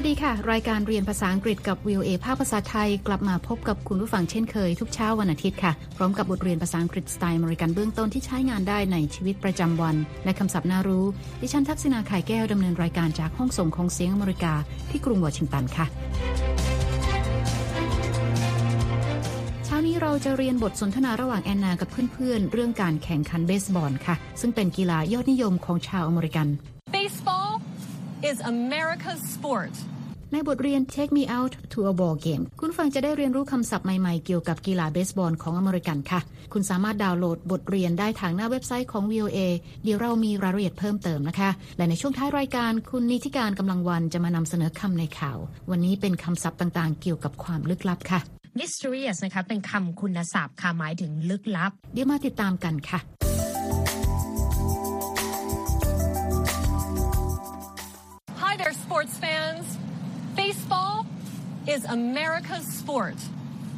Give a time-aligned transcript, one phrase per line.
[0.00, 11.04] วัสดีค่ะ รายการเรียนภาษาอังกฤษกับ VOA ภาคภาษาไทย กลับมาพบกับคุณผู้ฟังเช่นเคย ทุกเช้าวันอาทิตย์ค่ะ พร้อมกับบทเรียนภาษาอังกฤษสไตล์อเมริกันเบื้องต้นที่ใช้งานได้ในชีวิตประจำวัน และคำศัพท์น่ารู้
[11.40, 14.54] ดิฉันทักษณาไข่แก้วดำเนินรายการจากห้องส่งของเสียงอเมริกา
[14.90, 15.86] ที่กรุงวอชิงตันค่ะ
[19.64, 26.48] เช้านี้เราจะเรียนบทสนทนาระหว่างแอนนากับเพื่อนๆ เรื่องการแข่งขันเบสบอลค่ะ ซึ่งเป็นกีฬายอดนิยมของชาวอเมริกัน
[26.98, 27.52] Baseball
[28.22, 29.70] is America's sport.
[30.32, 36.20] ในบทเรียน Take Me Out to a Ball Game คุณฟังจะได้เรียนรู้คำศัพท์ใหม่ๆ เกี่ยวกับกีฬาเบสบอลของอเมริกันค่ะ
[36.52, 39.38] คุณสามารถดาวน์โหลดบทเรียนได้ทางหน้าเว็บไซต์ของ VOA
[39.84, 45.38] เดี๋ยวเรามีรายละเอียดเพิ่มเติมนะคะ และในช่วงท้ายรายการคุณนิติการกำลังวันจะมานำเสนอคำในข่าว
[45.70, 48.20] วันนี้เป็นคำศัพท์ต่างๆ เกี่ยวกับความลึกลับค่ะ
[48.58, 53.00] mysterious นะคะเป็นคำคุณศัพท์ค่ะหมายถึงลึกลับ เดี๋ยวมาติดตามกันค่ะ
[58.42, 59.87] Hi there, sports fans.
[61.76, 63.18] Is America's sport.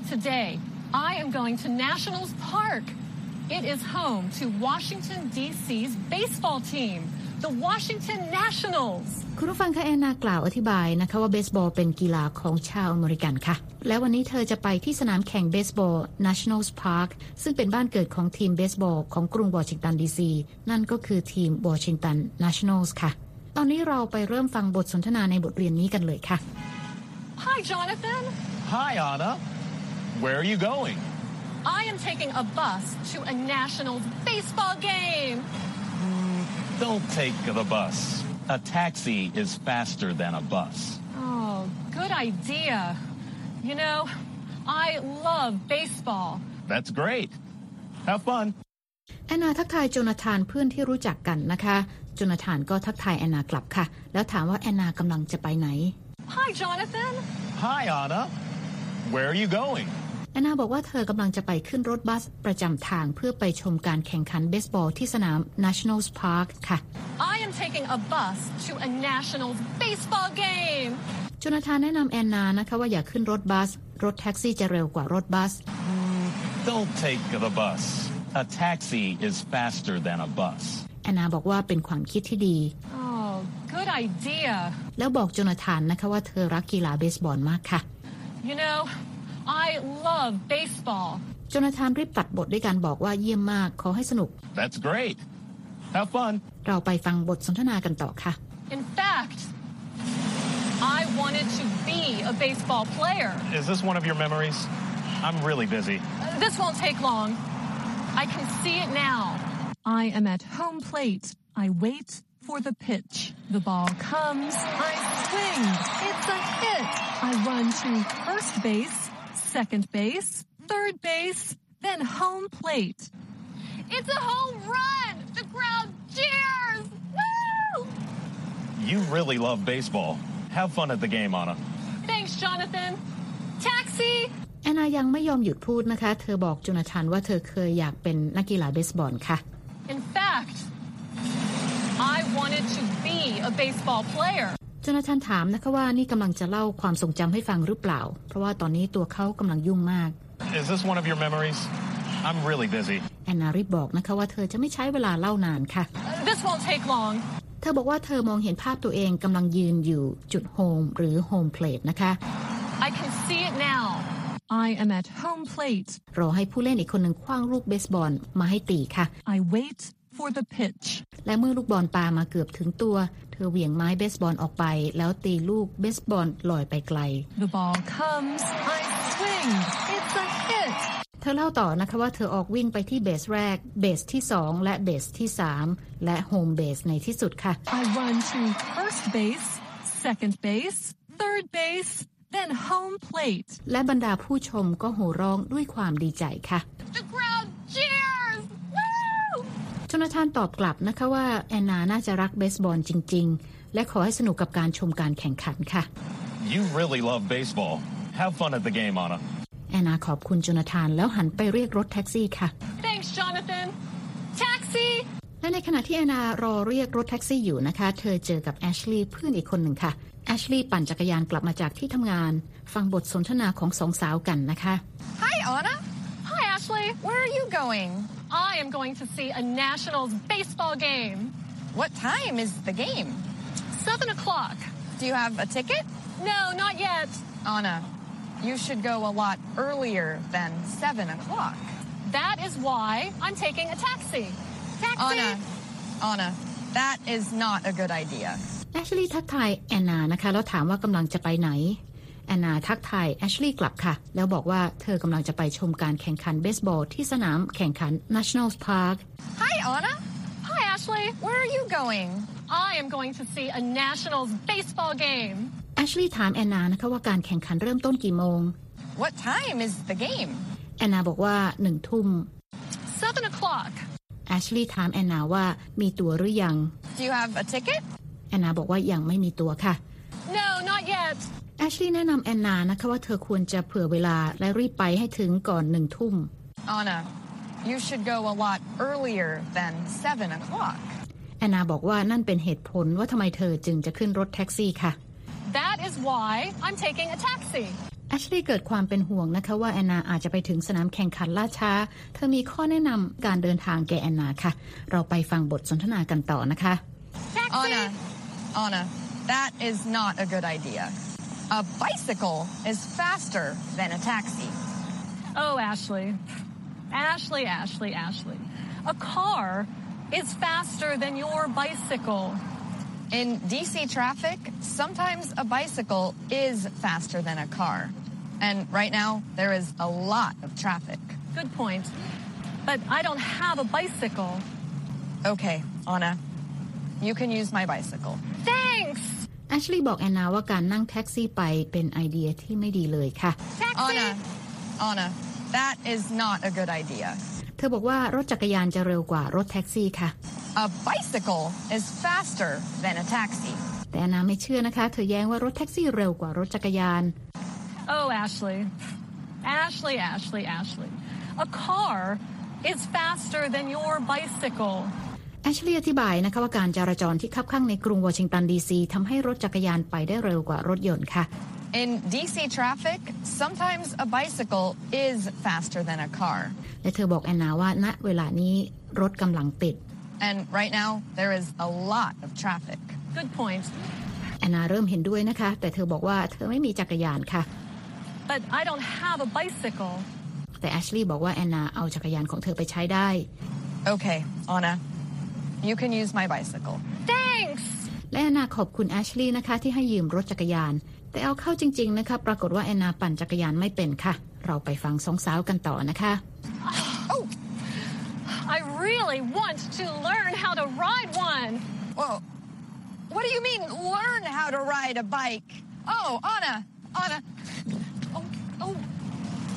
[0.09, 0.61] Today,
[0.95, 2.85] I am going to Nationals Park.
[3.57, 6.99] It is home to Washington, D.C.'s baseball team,
[7.45, 9.09] the Washington Nationals.
[9.39, 15.97] คุณผู้ฟังคะแอนนากล่าวอธิบายนะคะว่าเบสบอลเป็นกีฬาของชาวอเมริกันค่ะ และวันนี้เธอจะไปที่สนามแข่งเบสบอล
[16.27, 17.09] Nationals Park
[17.43, 20.31] ซึ่งเป็นบ้านเกิดของทีมเบสบอลของกรุงวอชิงตันดีซี
[20.71, 23.11] นั่นก็คือทีมวอชิงตัน Nationals ค่ะ
[23.57, 26.39] ตอนนี้เราไปเริ่มฟังบทสนทนาในบทเรียนนี้กันเลยค่ะ
[27.40, 28.24] Hi, Jonathan.
[28.68, 29.32] Hi, Anna.
[30.22, 30.98] Where are you going?
[31.66, 35.44] I am taking a bus to a Nationals baseball game.
[36.80, 38.24] Don't take the bus.
[38.50, 41.00] A taxi is faster than a bus.
[41.18, 42.98] Oh, good idea.
[43.64, 44.08] You know,
[44.68, 46.42] I love baseball.
[46.68, 47.32] That's great.
[48.06, 48.54] Have fun.
[49.28, 51.78] แอนนาทักทายโจนาธานเพื่อนที่รู้จักกันนะคะ
[52.16, 55.68] โจนาธานก็ทักทายแอนนากลับค่ะ แล้วถามว่าแอนนากำลังจะไปไหน
[56.37, 57.13] Hi, Jonathan.
[57.67, 58.23] Hi, Anna.
[59.13, 59.87] Where are you going?
[60.33, 66.79] แอนนาบอกว่าเธอกำลังจะไปขึ้นรถบัสประจำทางเพื่อไปชมการแข่งขันเบสบอลที่สนาม Nationals Park ค่ะ
[67.35, 70.91] I am taking a bus to a Nationals baseball game.
[71.41, 73.71] โจนาธานแนะนำแอนนานะคะว่าอย่าขึ้นรถบัส
[74.05, 75.53] รถแท็กซี่จะเร็วกว่ารถบัส
[76.71, 77.83] Don't take the bus.
[78.43, 80.63] A taxi is faster than a bus.
[81.05, 82.59] แอนนาบอกว่าเป็นความคิดที่ดี
[83.03, 83.10] Oh,
[83.76, 84.54] good idea.
[85.00, 87.80] แล้วบอกโจนาธานนะคะว่าเธอรักกีฬาเบสบอลมากค่ะ
[88.50, 88.80] You know,
[89.66, 89.68] I
[90.08, 91.10] love baseball.
[91.50, 95.18] โจนาธานรีบตัดบทด้วยการบอกว่าเยี่ยมมากขอให้สนุก That's great.
[95.96, 96.34] Have fun.
[96.68, 98.34] เราไปฟังบทสนทนากันต่อค่ะ
[98.78, 99.40] In fact,
[100.98, 103.32] I wanted to be a baseball player.
[103.60, 104.58] Is this one of your memories?
[105.28, 105.98] I'm really busy.
[106.44, 107.30] This won't take long.
[108.22, 109.22] I can see it now.
[110.02, 111.26] I am at home plate.
[111.64, 112.10] I wait
[112.48, 113.34] for the pitch.
[113.56, 114.54] The ball comes.
[114.90, 114.94] I
[115.26, 115.62] swing.
[116.10, 116.88] It's a hit.
[117.30, 117.90] I run to
[118.28, 119.00] first base,
[119.34, 123.02] second base, third base, then home plate.
[123.96, 125.14] It's a home run.
[125.40, 126.86] The crowd cheers.
[127.18, 127.88] Woo!
[128.90, 130.18] You really love baseball.
[130.52, 131.56] Have fun at the game, Anna.
[132.12, 132.92] Thanks, Jonathan.
[133.62, 134.16] Taxi.
[134.64, 139.38] แอนนายังไม่ยอมหยุดพูดนะคะ เธอบอกโจนาธานว่าเธอเคยอยากเป็นนักกีฬาเบสบอลค่ะ
[139.94, 140.58] In fact,
[142.01, 143.19] I wanted to be
[143.49, 144.49] a baseball player.
[144.83, 150.11] โจนาธานถามนะคะว่านี่กำลังจะเล่าความทรงจำให้ฟังหรือเปล่า เพราะว่าตอนนี้ตัวเขากำลังยุ่งมาก
[150.61, 151.59] Is this one of your memories?
[152.29, 152.97] I'm really busy.
[153.27, 155.85] แอนนารีบบอกนะคะว่าเธอจะไม่ใช้เวลาเล่านานค่ะ
[156.29, 157.15] This won't take long.
[157.61, 162.11] เธอบอกว่าเธอมองเห็นภาพตัวเองกำลังยืนอยู่จุด home หรือ home plate นะคะ
[162.87, 163.85] I can see it now.
[164.67, 165.91] I am at home plate.
[166.19, 169.81] รอให้ผู้เล่นอีกคนหนึ่งขว้างลูกเบสบอลมาให้ตีค่ะ I wait
[170.19, 170.87] for the pitch.
[171.27, 172.97] และเมื่อลูกบอลปามาเกือบถึงตัว
[173.33, 174.65] เธอเหวี่ยงไม้เบสบอลออกไป
[174.99, 177.01] แล้วตีลูกเบสบอลลอยไปไกล
[177.43, 178.43] The ball comes.
[178.77, 178.79] I
[179.15, 179.51] swing.
[179.97, 180.75] It's a hit.
[181.21, 185.29] เธอเล่าต่อนะคะว่าเธอออกวิ่งไปที่เบสแรก เบสที่ 2 และเบสที่
[185.67, 188.41] 3 และโฮมเบสในที่สุดค่ะ I run to
[188.77, 189.49] first base,
[190.07, 190.81] second base,
[191.21, 191.93] third base,
[192.37, 193.51] then home plate.
[193.73, 196.61] และบรรดาผู้ชมก็โห่ร้องด้วยความดีใจค่ะ
[196.99, 198.40] The crowd cheers.
[199.91, 205.83] โจนาธานตอบกลับนะคะว่าแอนนาน่าจะรักเบสบอลจริง ๆ และขอให้สนุกกับการชมการแข่งขันค่ะ
[206.55, 207.75] You really love baseball.
[208.21, 209.19] Have fun at the game, Anna.
[209.71, 212.49] แอนนาขอบคุณโจนาธานแล้วหันไปเรียกรถแท็กซี่ค่ะ
[212.87, 213.67] Thanks, Jonathan.
[214.43, 214.87] Taxi.
[215.41, 219.93] และในขณะที่แอนนารอเรียกรถแท็กซี่อยู่นะคะ เธอเจอกับแอชลีย์เพื่อนอีกคนหนึ่งค่ะ
[220.27, 222.33] แอชลีย์ปั่นจักรยานกลับมาจากที่ทำงาน
[222.75, 224.75] ฟังบทสนทนาของสองสาวกันนะคะ
[225.23, 225.75] Hi, Anna.
[226.90, 226.94] Hi, Ashley.
[227.02, 228.08] Where are you going?
[228.32, 231.34] I am going to see a Nationals baseball game.
[231.74, 233.14] What time is the game?
[233.84, 234.58] Seven o'clock.
[235.00, 235.84] Do you have a ticket?
[236.24, 237.10] No, not yet.
[237.46, 237.84] Anna,
[238.42, 241.58] you should go a lot earlier than 7 o'clock.
[242.12, 244.28] That is why I'm taking a taxi.
[244.82, 245.20] Taxi!
[245.20, 245.40] Anna,
[246.04, 246.34] Anna,
[246.74, 248.38] that is not a good idea.
[248.74, 251.50] แอชลีย์ทักทายแอนนานะคะ แล้วถามว่ากำลังจะไปไหน
[252.31, 258.97] แอนนาทักทายแอชลีย์กลับค่ะ แล้วบอกว่าเธอกำลังจะไปชมการแข่งขันเบสบอลที่สนามแข่งขัน National Park
[259.43, 259.93] Hi, Anna.
[260.51, 261.05] Hi, Ashley.
[261.27, 262.09] Where are you going?
[262.69, 265.37] I am going to see a Nationals baseball game.
[265.77, 268.41] แอชลีย์ถามแอนนานะคะว่าการแข่งขันเริ่มต้นกี่โมง
[269.03, 270.31] What time is the game?
[270.79, 272.09] แอนนาบอกว่าหนึ่งทุ่ม
[273.01, 273.73] Seven o'clock.
[274.29, 275.45] แอชลีย์ถามแอนนาว่า
[275.81, 276.57] มีตั๋วหรือยัง
[276.97, 277.83] Do you have a ticket?
[278.31, 279.75] แอนนาบอกว่ายังไม่มีตั๋วค่ะ
[280.39, 281.19] No, not yet.
[281.61, 286.15] แอชลีย์แนะนำแอนนานะคะว่าเธอควรจะเผื่อเวลาและรีบไปให้ถึงก่อนหนึ่งทุ่ม
[286.79, 286.99] Anna,
[287.71, 288.59] you should go a lot
[288.89, 289.73] earlier than
[290.05, 290.77] 7 o'clock.
[291.39, 294.93] แอนนาบอกว่านั่นเป็นเหตุผลว่าทำไมเธอจึงจะขึ้นรถแท็กซี่ค่ะ
[295.61, 296.33] That is why
[296.67, 297.65] I'm taking a taxi.
[298.09, 301.73] แอชลีย์เกิดความเป็นห่วงนะคะว่าแอนนาอาจจะไปถึงสนามแข่งขันล่าช้า
[302.15, 304.53] เธอมีข้อแนะนำการเดินทางแก่แอนนาค่ะ
[304.91, 306.75] เราไปฟังบทสนทนากันต่อนะคะ
[307.37, 307.59] Taxi!
[307.63, 307.83] Anna,
[308.65, 308.83] Anna,
[309.33, 310.85] that is not a good idea.
[311.51, 314.49] A bicycle is faster than a taxi.
[315.37, 316.15] Oh, Ashley.
[316.93, 318.37] Ashley, Ashley, Ashley.
[318.87, 319.67] A car
[320.13, 322.35] is faster than your bicycle.
[323.13, 327.91] In DC traffic, sometimes a bicycle is faster than a car.
[328.41, 331.01] And right now, there is a lot of traffic.
[331.35, 331.85] Good point.
[332.65, 334.39] But I don't have a bicycle.
[335.27, 336.17] Okay, Anna,
[337.03, 338.19] you can use my bicycle.
[338.45, 339.20] Thanks!
[339.51, 341.43] แอชลีย์บอกแอนนาว่าการนั่งแท็กซี่ไป
[341.73, 343.33] เป็นไอเดียที่ไม่ดีเลยค่ะ
[343.63, 343.85] Taxi!
[343.89, 344.07] Anna,
[344.89, 345.07] Anna,
[345.57, 347.09] that is not a good idea.
[347.57, 350.09] เธอบอกว่ารถจักรยานจะเร็วกว่ารถแท็กซี่ค่ะ
[350.65, 351.45] A bicycle
[351.77, 352.53] is faster
[352.85, 353.53] than a taxi.
[353.91, 357.03] แต่แอนนาไม่เชื่อนะคะ เธอแย้งว่ารถแท็กซี่เร็วกว่ารถจักรยาน
[357.97, 358.59] Oh, Ashley.
[359.63, 360.91] Ashley, Ashley, Ashley.
[361.45, 361.99] A car
[362.71, 364.79] is faster than your bicycle.
[365.43, 371.25] แอชลีย์อธิบายนะคะว่าการจราจรที่คับคั่งในกรุงวอชิงตันดีซีทำให้รถจักรยานไปได้เร็วกว่ารถยนต์ค่ะ
[371.83, 373.01] In DC traffic,
[373.43, 374.69] sometimes a bicycle
[375.07, 376.41] is faster than a car.
[376.83, 378.55] และเธอบอกแอนนาว่าณเวลานี้
[379.01, 379.75] รถกำลังติด
[380.29, 380.91] And right now,
[381.21, 382.81] there is a lot of traffic.
[383.19, 383.65] Good point.
[384.41, 387.43] แอนนาเริ่มเห็นด้วยนะคะ แต่เธอบอกว่าเธอไม่มีจักรยานค่ะ
[388.31, 389.95] But I don't have a bicycle.
[390.61, 393.09] แต่แอชลีย์บอกว่าแอนนาเอาจักรยานของเธอไปใช้ได้
[393.95, 394.19] Okay,
[394.55, 394.73] Anna,
[395.68, 396.78] you can use my bicycle.
[397.14, 397.64] Thanks!
[398.12, 400.74] และแอนนาขอบคุณแอชลีย์นะคะที่ให้ยืมรถจักรยาน
[401.12, 404.14] แต่เอาเข้าจริง ๆ นะคะ ปรากฏว่าแอนนาปั่นจักรยานไม่เป็นค่ะ
[404.46, 406.14] เราไปฟังสองสาวกันต่อนะคะ
[408.56, 411.52] I really want to learn how to ride one.
[411.98, 412.22] Whoa.
[413.10, 413.62] What do you mean,
[413.96, 415.52] learn how to ride a bike?
[415.88, 416.56] Oh, Anna,
[417.04, 417.24] Anna.
[418.16, 418.24] Oh,
[418.62, 418.76] oh.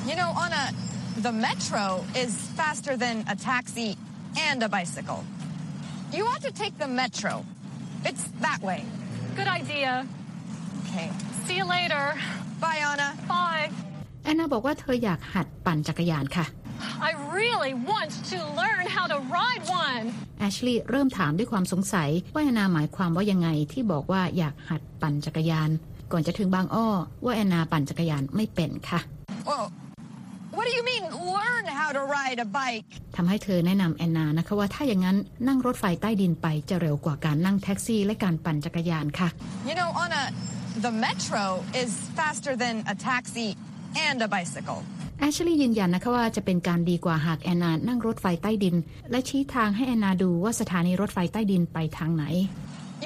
[0.07, 0.71] You know, Anna,
[1.17, 3.97] the metro is faster than a taxi
[4.37, 5.23] and a bicycle.
[6.16, 7.32] You ought to take the metro.
[8.08, 8.80] It's that way.
[9.38, 10.06] Good idea.
[10.82, 11.08] Okay.
[11.46, 12.04] See you later.
[12.64, 13.08] Bye, Anna.
[13.34, 13.64] Bye.
[14.24, 16.46] แอนนาบอกว่าเธออยากหัดปั่นจักรยานค่ะ
[17.08, 20.04] I really want to learn how to ride one.
[20.38, 25.70] แอชลีย์เริ่มถามด้วยความสงสัย ว่าแอนนาหมายความว่ายังไงที่บอกว่าอยากหัดปั่นจักรยาน
[26.12, 26.88] ก่อนจะถึงบางอ้อ
[27.24, 29.00] ว่าแอนนาปั่นจักรยานไม่เป็นค่ะ
[29.48, 29.62] Whoa.
[30.56, 31.04] What do you mean,
[31.36, 32.84] learn how to ride a bike?
[33.16, 35.16] ทำให้เธอแนะนำแอนนานะคะว่าถ้าอย่างนั้น
[35.48, 39.28] นั่งรถไฟใต้ดินไปจะเร็วกว่าการนั่งแท็กซี่และการปั่นจักรยานค่ะ
[39.68, 40.22] You know, Anna,
[40.86, 41.44] the metro
[41.82, 43.48] is faster than a taxi
[44.06, 44.80] and a bicycle.
[45.20, 48.76] แอชลีย์ยืนยันนะคะว่าจะเป็นการดีกว่าหากแอนนานั่งรถไฟใต้ดิน
[49.10, 52.24] และชี้ทางให้แอนนาดูว่าสถานีรถไฟใต้ดินไปทางไหน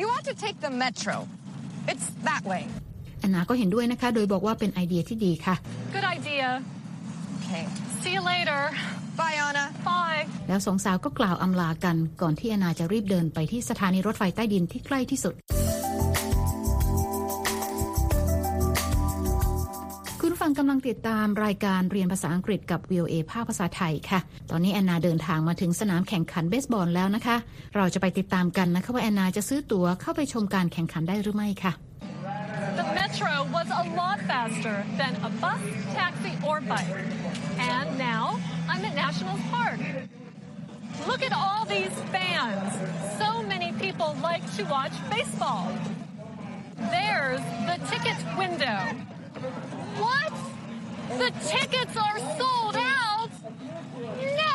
[0.00, 1.16] You ought to take the metro.
[1.92, 2.62] It's that way.
[3.20, 5.54] แอนนาก็เห็นด้วยนะคะ โดยบอกว่าเป็นไอเดียที่ดีค่ะ
[5.94, 6.48] Good idea.
[7.48, 7.66] Okay.
[8.02, 8.60] See you later.
[9.16, 9.64] Bye, Anna.
[9.88, 10.22] Bye.
[10.48, 15.34] แล้วสองสาวก็กล่าวอำลากันก่อนที่แอนนาจะรีบเดินไปที่สถานีรถไฟใต้ดินที่ใกล้ที่สุด
[20.20, 27.36] คุณฟังกำลังติดตามรายการเรียนภาษาอังกฤษกับ VOA ภาคภาษาไทยค่ะ ตอนนี้แอนนาเดินทางมาถึงสนามแข่งขันเบสบอลแล้วนะคะ
[27.76, 31.74] เราจะไปติดตามกันนะคะว่าแอนนาจะซื้อตั๋วเข้าไปชมการแข่งขันได้หรือไม่ค่ะ
[32.80, 35.60] The metro was a lot faster than a bus,
[35.98, 36.94] taxi, or bike.
[37.58, 38.38] And now
[38.68, 39.80] I'm at National Park.
[41.06, 42.72] Look at all these fans.
[43.18, 45.72] So many people like to watch baseball.
[46.76, 48.78] There's the ticket window.
[49.98, 50.32] What?
[51.18, 53.30] The tickets are sold out?
[53.96, 54.54] No!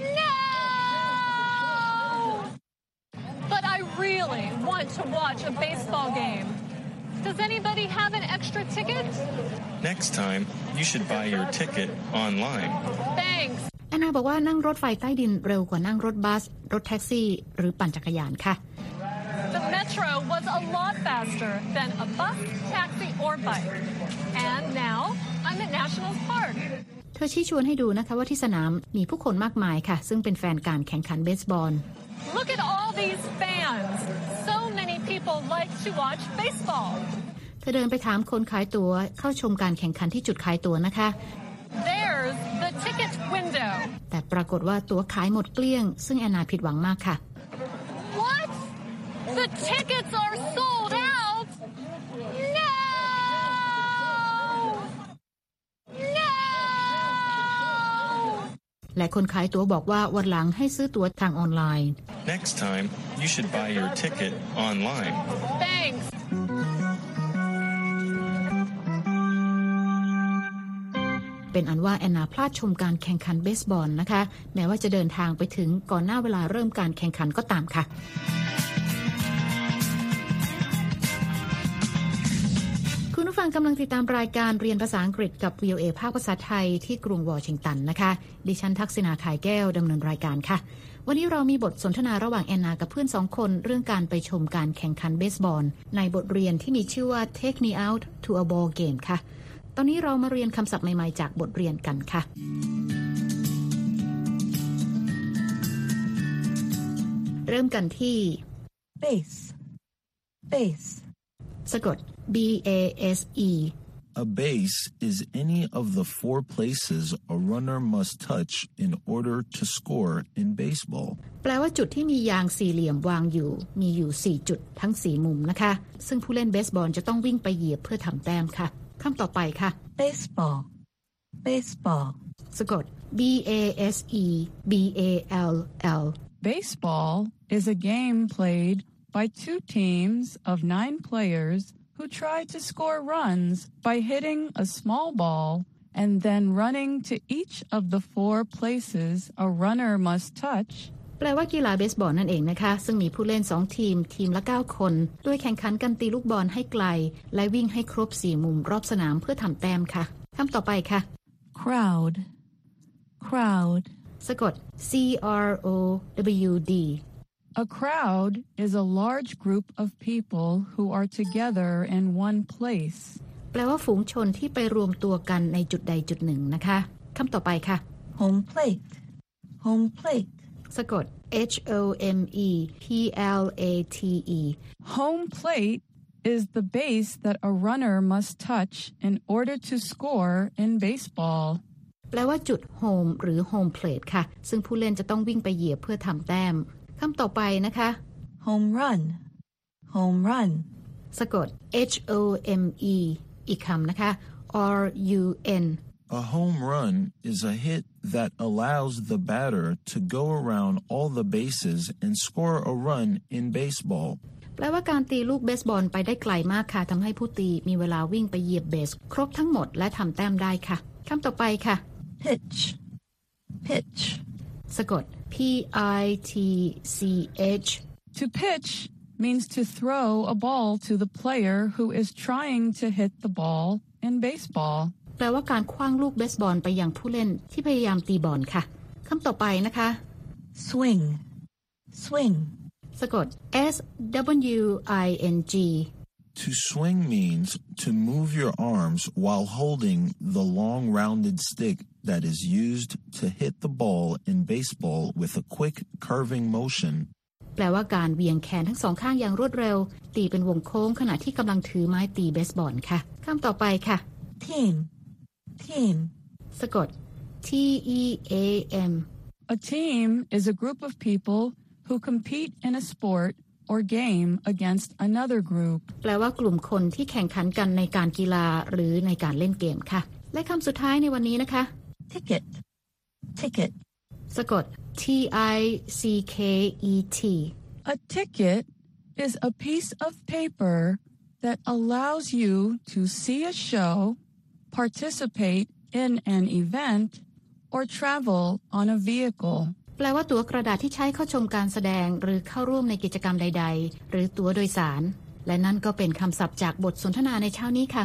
[0.00, 0.32] No!
[3.48, 6.65] But I really want to watch a baseball game.
[7.27, 9.05] Does anybody have an extra ticket?
[9.89, 10.41] Next time,
[10.77, 11.89] you should buy your ticket
[12.23, 12.71] online.
[13.23, 13.59] Thanks.
[13.89, 18.53] แอนนาบอกว่านั่งรถไฟใต้ดินเร็วกว่านั่งรถบัส รถแท็กซี่ หรือปั่นจักรยานค่ะ
[19.55, 22.37] The metro was a lot faster than a bus,
[22.75, 23.71] taxi, or bike.
[24.51, 24.99] And now
[25.47, 26.55] I'm at National Park.
[27.15, 31.73] เธอชี้ชวนให้ดูนะคะว่าที่สนามมีผู้คนมากมายค่ะ ซึ่งเป็นแฟนการแข่งขันเบสบอล
[32.37, 33.97] Look at all these fans.
[35.16, 36.90] So many people like to watch baseball.
[37.60, 41.08] เธอเดินไปถามคนขายตั๋วเข้าชมการแข่งขันที่จุดขายตั๋วนะคะ
[41.88, 43.72] There's the ticket window.
[44.10, 47.16] แต่ปรากฏว่าตั๋วขายหมดเกลี้ยง ซึ่งแอนนาผิดหวังมากค่ะ
[48.22, 48.50] What?
[49.38, 51.48] The tickets are sold out?
[52.58, 52.72] No!
[56.18, 56.30] No!
[58.96, 61.90] และคนขายตั๋วบอกว่าวันหลังให้ซื้อตั๋วทางออนไลน์
[62.32, 62.86] Next time,
[63.20, 64.32] you should buy your ticket
[64.68, 65.14] online.
[65.66, 66.04] Thanks.
[71.52, 74.22] เป็นอันว่าแอนนาพลาดชมการแข่งขันเบสบอลนะคะ
[74.54, 77.84] แม้ว่าจะเดินทางไปถึงก่อนหน้าเวลาเริ่มการแข่งขันก็ตามค่ะ
[83.46, 88.10] งกำลังติดตามรายการเรียนภาษาอังกฤษกับ VOA ภาคภาษาไทยที่กรุงวอชิงตันนะคะ
[88.48, 90.58] ดิฉันทักษณาขายแก้วดำเนินรายการค่ะ
[91.06, 95.64] วันนี้เรามีบทสนทนาระหว่างแอนนากับเพื่อนสองคน เรื่องการไปชมการแข่งขันเบสบอล
[95.96, 99.18] ในบทเรียนที่มีชื่อว่า Take Me Out to a Ball Game ค่ะ
[99.76, 102.22] ตอนนี้เรามาเรียนคำศัพท์ใหม่ๆ จากบทเรียนกันค่ะ
[107.48, 108.18] เริ่มกันที่
[109.02, 109.38] base,
[110.52, 110.88] base,
[111.72, 111.98] สะกด
[112.33, 112.37] B
[112.77, 112.79] A
[113.17, 113.51] S E
[114.23, 119.63] A base is any of the four places a runner must touch in order to
[119.65, 121.11] score in baseball.
[121.43, 125.71] แปลว่าจุดที่มียางสี่เหลี่ยมวางอยู่ มีอยู่ 4 จุดทั้ง 4 มุมนะคะ
[126.07, 128.67] ซึ่งผู้เล่นเบสบอลจะต้องวิ่งไปเหยียบเพื่อทำแต้มค่ะ
[129.01, 129.69] คำต่อไปค่ะ
[130.01, 130.57] baseball,
[131.47, 132.07] baseball,
[132.57, 132.83] สะกด
[133.19, 133.61] B A
[133.95, 134.25] S E
[134.71, 134.73] B
[135.09, 135.11] A
[135.51, 135.55] L
[136.03, 136.05] L
[136.49, 137.15] Baseball
[137.57, 138.77] is a game played
[139.15, 141.61] by two teams of nine players
[141.96, 147.56] who try to score runs by hitting a small ball and then running to each
[147.76, 150.74] of the four places a runner must touch
[151.18, 156.84] แปลว่ากีฬาเบสบอลนั่นเองนะคะ ซึ่งมีผู้เล่น 2 ทีม ทีมละ 9 คนโดยแข่งขันกันตีลูกบอลให้ไกล
[157.34, 160.04] และวิ่งให้ครบ 4 มุมรอบสนามเพื่อทำแต้มค่ะ
[160.36, 161.00] คำต่อไปค่ะ
[161.60, 162.14] crowd,
[163.26, 163.82] crowd,
[164.26, 164.52] สะกด
[164.88, 164.90] C
[165.46, 165.68] R O
[166.48, 166.72] W D
[167.63, 173.01] A crowd is a large group of people who are together in one place.
[173.51, 176.77] แปลว่าฝูงชนที่ไปรวมตัวกันในจุดใดจุดหนึ่งนะคะ
[177.17, 177.77] คำต่อไปค่ะ
[178.19, 178.91] home plate,
[179.65, 180.31] home plate,
[180.77, 181.05] สะกด
[181.53, 181.81] H O
[182.17, 182.49] M E
[182.83, 182.85] P
[183.41, 183.97] L A T
[184.39, 184.41] E
[184.95, 185.81] Home plate
[186.33, 188.75] is the base that a runner must touch
[189.07, 191.47] in order to score in baseball.
[192.11, 196.55] แปลว่าจุด home หรือ home plate ค่ะ ซึ่งผู้เล่นจะต้องวิ่งไปเหยียบเพื่อทำแต้ม
[197.00, 197.88] คำต่อไปนะคะ
[198.46, 199.00] home run,
[199.94, 200.50] home run,
[201.18, 201.46] สะกด
[201.92, 202.12] H O
[202.62, 202.96] M E
[203.48, 204.10] อีกคำนะคะ
[204.78, 204.80] R
[205.20, 205.22] U
[205.62, 205.66] N
[206.18, 206.94] A home run
[207.30, 207.82] is a hit
[208.14, 213.44] that allows the batter to go around all the bases and score a run in
[213.60, 214.10] baseball.
[214.56, 220.76] แปลว่าการตีลูกเบสบอลไปได้ไกลมากค่ะทำให้ผู้ตีมีเวลาวิ่งไปเหยียบเบส ครบทั้งหมดและทำแต้มได้ค่ะ
[221.08, 221.76] คำต่อไปค่ะ
[222.22, 222.58] pitch,
[223.66, 224.02] pitch,
[224.76, 225.35] สะกด P
[226.01, 226.31] I T
[226.95, 226.97] C
[227.59, 227.69] H
[228.19, 228.89] To pitch
[229.23, 233.65] means to throw a ball to the player who is trying to hit the ball
[234.07, 234.79] in baseball.
[235.17, 238.61] แปลว่าการคว้างลูกเบสบอลไปยังผู้เล่นที่พยายามตีบอลค่ะ
[239.07, 239.87] คำต่อไปนะคะ
[240.67, 241.03] swing,
[242.03, 242.35] swing,
[243.01, 243.25] สะกด
[243.73, 243.75] S
[244.59, 244.63] W
[245.05, 245.53] I N G
[246.43, 247.49] To swing means
[247.83, 249.99] to move your arms while holding
[250.35, 251.77] the long rounded stick
[252.09, 255.75] that is used to hit the ball in baseball with a quick
[256.07, 256.95] curving motion.
[257.55, 259.77] แปลว่าการเหวียงแขนทั้งสองข้างอย่างรวดเร็ว
[260.15, 263.97] ตีเป็นวงโค้งขณะที่กำลังถือไม้ตีเบสบอลค่ะคำต่อไปค่ะ
[264.45, 264.73] team,
[265.65, 265.95] team,
[266.59, 266.87] สะกด
[267.47, 267.49] T
[267.99, 268.01] E
[268.31, 268.47] A
[268.91, 268.93] M
[269.55, 271.43] A team is a group of people
[271.87, 273.31] who compete in a sport
[273.71, 275.81] or game against another group.
[276.01, 280.01] แปลว่ากลุ่มคนที่แข่งขันกันในการกีฬาหรือในการเล่นเกมค่ะ
[280.33, 281.63] และคำสุดท้ายในวันนี้นะคะ
[282.13, 282.43] ticket,
[283.41, 283.71] ticket,
[284.37, 284.63] สะกด
[285.01, 285.03] T
[285.55, 285.59] I
[285.99, 286.01] C
[286.35, 286.37] K
[286.93, 287.19] E T
[287.93, 288.63] A ticket
[289.23, 290.79] is a piece of paper
[291.45, 292.55] that allows you
[292.93, 293.95] to see a show,
[294.79, 295.67] participate
[296.01, 297.09] in an event,
[297.73, 298.45] or travel
[298.79, 299.61] on a vehicle.
[299.96, 305.02] แปลว่าตั๋วกระดาษที่ใช้เข้าชมการแสดงหรือเข้าร่วมในกิจกรรมใด ๆ หรือตั๋วโดยสาร
[305.46, 308.04] และนั่นก็เป็นคำศัพท์จากบทสนทนาในเช้านี้ค่ะ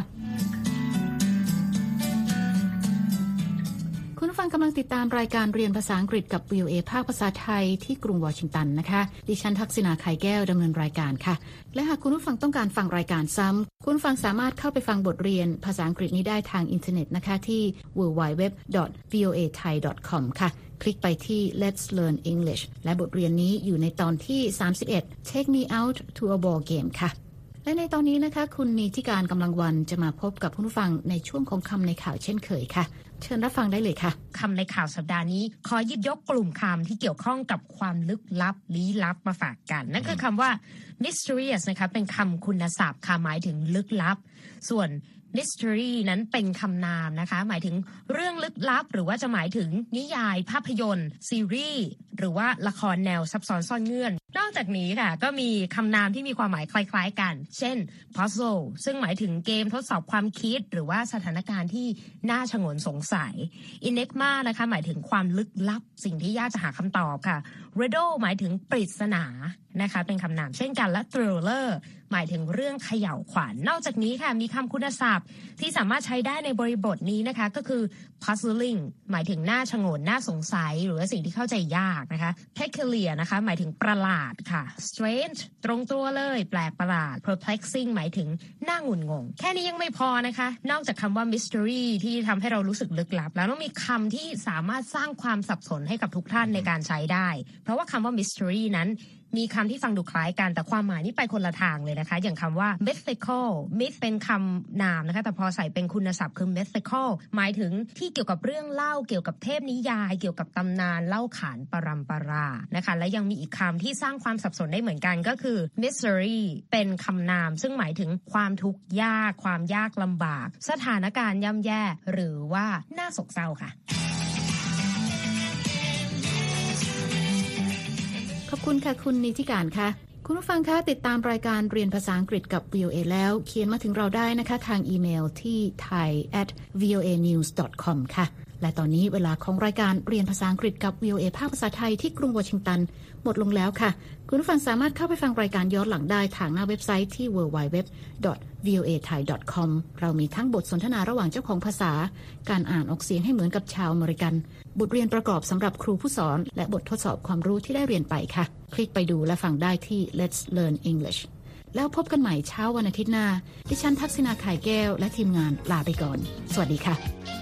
[4.18, 11.34] คุณฟังกำลังติดตามรายการเรียนภาษาอังกฤษกับ VOA ภาคภาษาไทยที่กรุงวอชิงตันนะคะ ดิฉันทักษณาไข่แก้วดำเนินรายการค่ะ
[11.74, 17.62] และหากคุณผู้ฟังต้องการฟังรายการซ้ำคุณฟังสามารถเข้าไปฟังบทเรียนภาษาอังกฤษนี้ได้ทางอินเทอร์เน็ตนะคะที่
[17.98, 20.48] www.voathai.com ค่ะ
[20.82, 24.40] คลิกไปที่ Let's Learn English และบทเรียนนี้อยู่ในตอนที่
[24.86, 27.10] 31 Take Me Out to a Ball Game ค่ะ
[27.64, 32.84] และในตอนนี้นะคะ คุณนีทิการกำลังวันจะมาพบกับผู้ฟังในช่วงของคำในข่าวเช่นเคยค่ะ
[33.22, 40.50] เชิญรับฟังได้เลยค่ะคำในข่าวสัปดาห์นี้ ขอหยิบยกกลุ่มคำที่เกี่ยวข้องกับความลึกลับลี้ลับมาฝากกัน นั่นคือคำว่า
[41.02, 44.16] mysterious นะคะเป็นคำคุณศัพท์ค่ะหมายถึงลึกลับ
[44.70, 44.88] ส่วน
[45.36, 47.76] mystery นั้นเป็นคำนามนะคะ หมายถึง
[48.12, 51.86] เรื่องลึกลับ หรือว่าจะหมายถึงนิยายภาพยนตร์ ซีรีส์
[52.18, 57.76] หรือว่าละครแนวซับซ้อนซ่อนเงื่อน นอกจากนี้ค่ะ ก็มีคำนามที่มีความหมายคล้าย ๆ กัน เช่น
[58.16, 61.86] puzzle ซึ่งหมายถึงเกมทดสอบความคิด หรือว่าสถานการณ์ที่
[62.30, 63.34] น่าชงนสงสัย
[63.88, 67.38] enigma นะคะหมายถึงความลึกลับ สิ่งที่ยากจะหาคำตอบค่ะ
[67.80, 69.24] riddle หมายถึงปริศนา
[69.82, 71.66] นะคะเป็นคำนามเช่นกันและ thriller
[72.12, 75.26] หมายถึงเรื่องเขย่าวขวัญนอกจากนี้ค่ะมีคำคุณศัพท์
[75.60, 77.82] ที่สามารถใช้ได้ในบริบทนี้นะคะ ก็คือ
[78.24, 88.28] puzzling หมายถึงน่าชงนน่าสงสัย หรือว่าสิ่งที่เข้าใจยากนะคะ peculiar นะคะ หมายถึงประหลาดค่ะ strange ตรงตัวเลย แปลกประหลาด perplexing หมายถึง
[88.68, 97.28] น่างุนงง แค่นี้ยังไม่พอนะคะ นอกจากคำว่า mystery ที่ทำให้เรารู้สึกลึกลับ แล้วต้องมีคำที่สามารถสร้างความสับสนให้กับทุกท่านในการใช้ได้
[97.62, 98.88] เพราะว่าคำว่า mystery นั้น
[99.36, 116.40] มีคำที่ฟังดูคล้ายกันแต่ความหมายนี่ไปคนละทางเลยนะคะ อย่างคำว่า mythical myth เป็นคำนามนะคะ แต่พอใส่เป็นคุณศัพท์คือ mythical หมายถึงที่เกี่ยวกับเรื่องเล่าเกี่ยวกับเทพนิยาย เกี่ยวกับตำนานเล่าขานปรัมปรานะคะ และยังมีอีกคำที่สร้างความสับสนได้เหมือนกันก็คือ misery
[116.72, 122.66] เป็นคำนาม ซึ่งหมายถึงความทุกข์ยาก ความยากลำบาก สถานการณ์ย่ำแย่ หรือว่า
[122.98, 123.70] น่าโศกเศร้าค่ะ
[128.54, 129.88] ขอบคุณค่ะคุณนิติการค่ะ
[130.26, 136.10] คุณผู้ฟังคะติดตามรายการเรียนภาษาอังกฤษกับ VOA แล้ว เขียนมาถึงเราได้นะคะ ทางอีเมลที่ thai
[136.40, 136.48] at
[136.80, 137.48] voa news
[137.82, 138.26] com ค่ะ
[138.62, 142.80] และตอนนี้เวลาของรายการเรียนภาษาอังกฤษกับ VOA ภาคภาษาไทยที่กรุงวอชิงตัน
[143.22, 143.90] หมดลงแล้วค่ะ
[144.28, 147.76] คุณผู้ฟังสามารถเข้าไปฟังรายการย้อนหลังได้ทางหน้าเว็บไซต์ที่ www
[148.66, 149.20] voa thai
[149.52, 149.70] com
[150.00, 151.92] เรามีทั้งบทสนทนาระหว่างเจ้าของภาษา
[152.50, 154.34] การอ่านออกเสียงให้เหมือนกับชาวอเมริกัน
[154.80, 158.44] บทเรียนประกอบสำหรับครูผู้สอน และบททดสอบความรู้ที่ได้เรียนไปค่ะ
[158.74, 161.20] คลิกไปดูและฟังได้ที่ Let's Learn English
[161.76, 163.26] แล้วพบกันใหม่เช้าวันอาทิตย์หน้า
[163.70, 166.18] ดิฉันทักษณาไข่แก้ว และทีมงานลาไปก่อน
[166.52, 167.41] สวัสดีค่ะ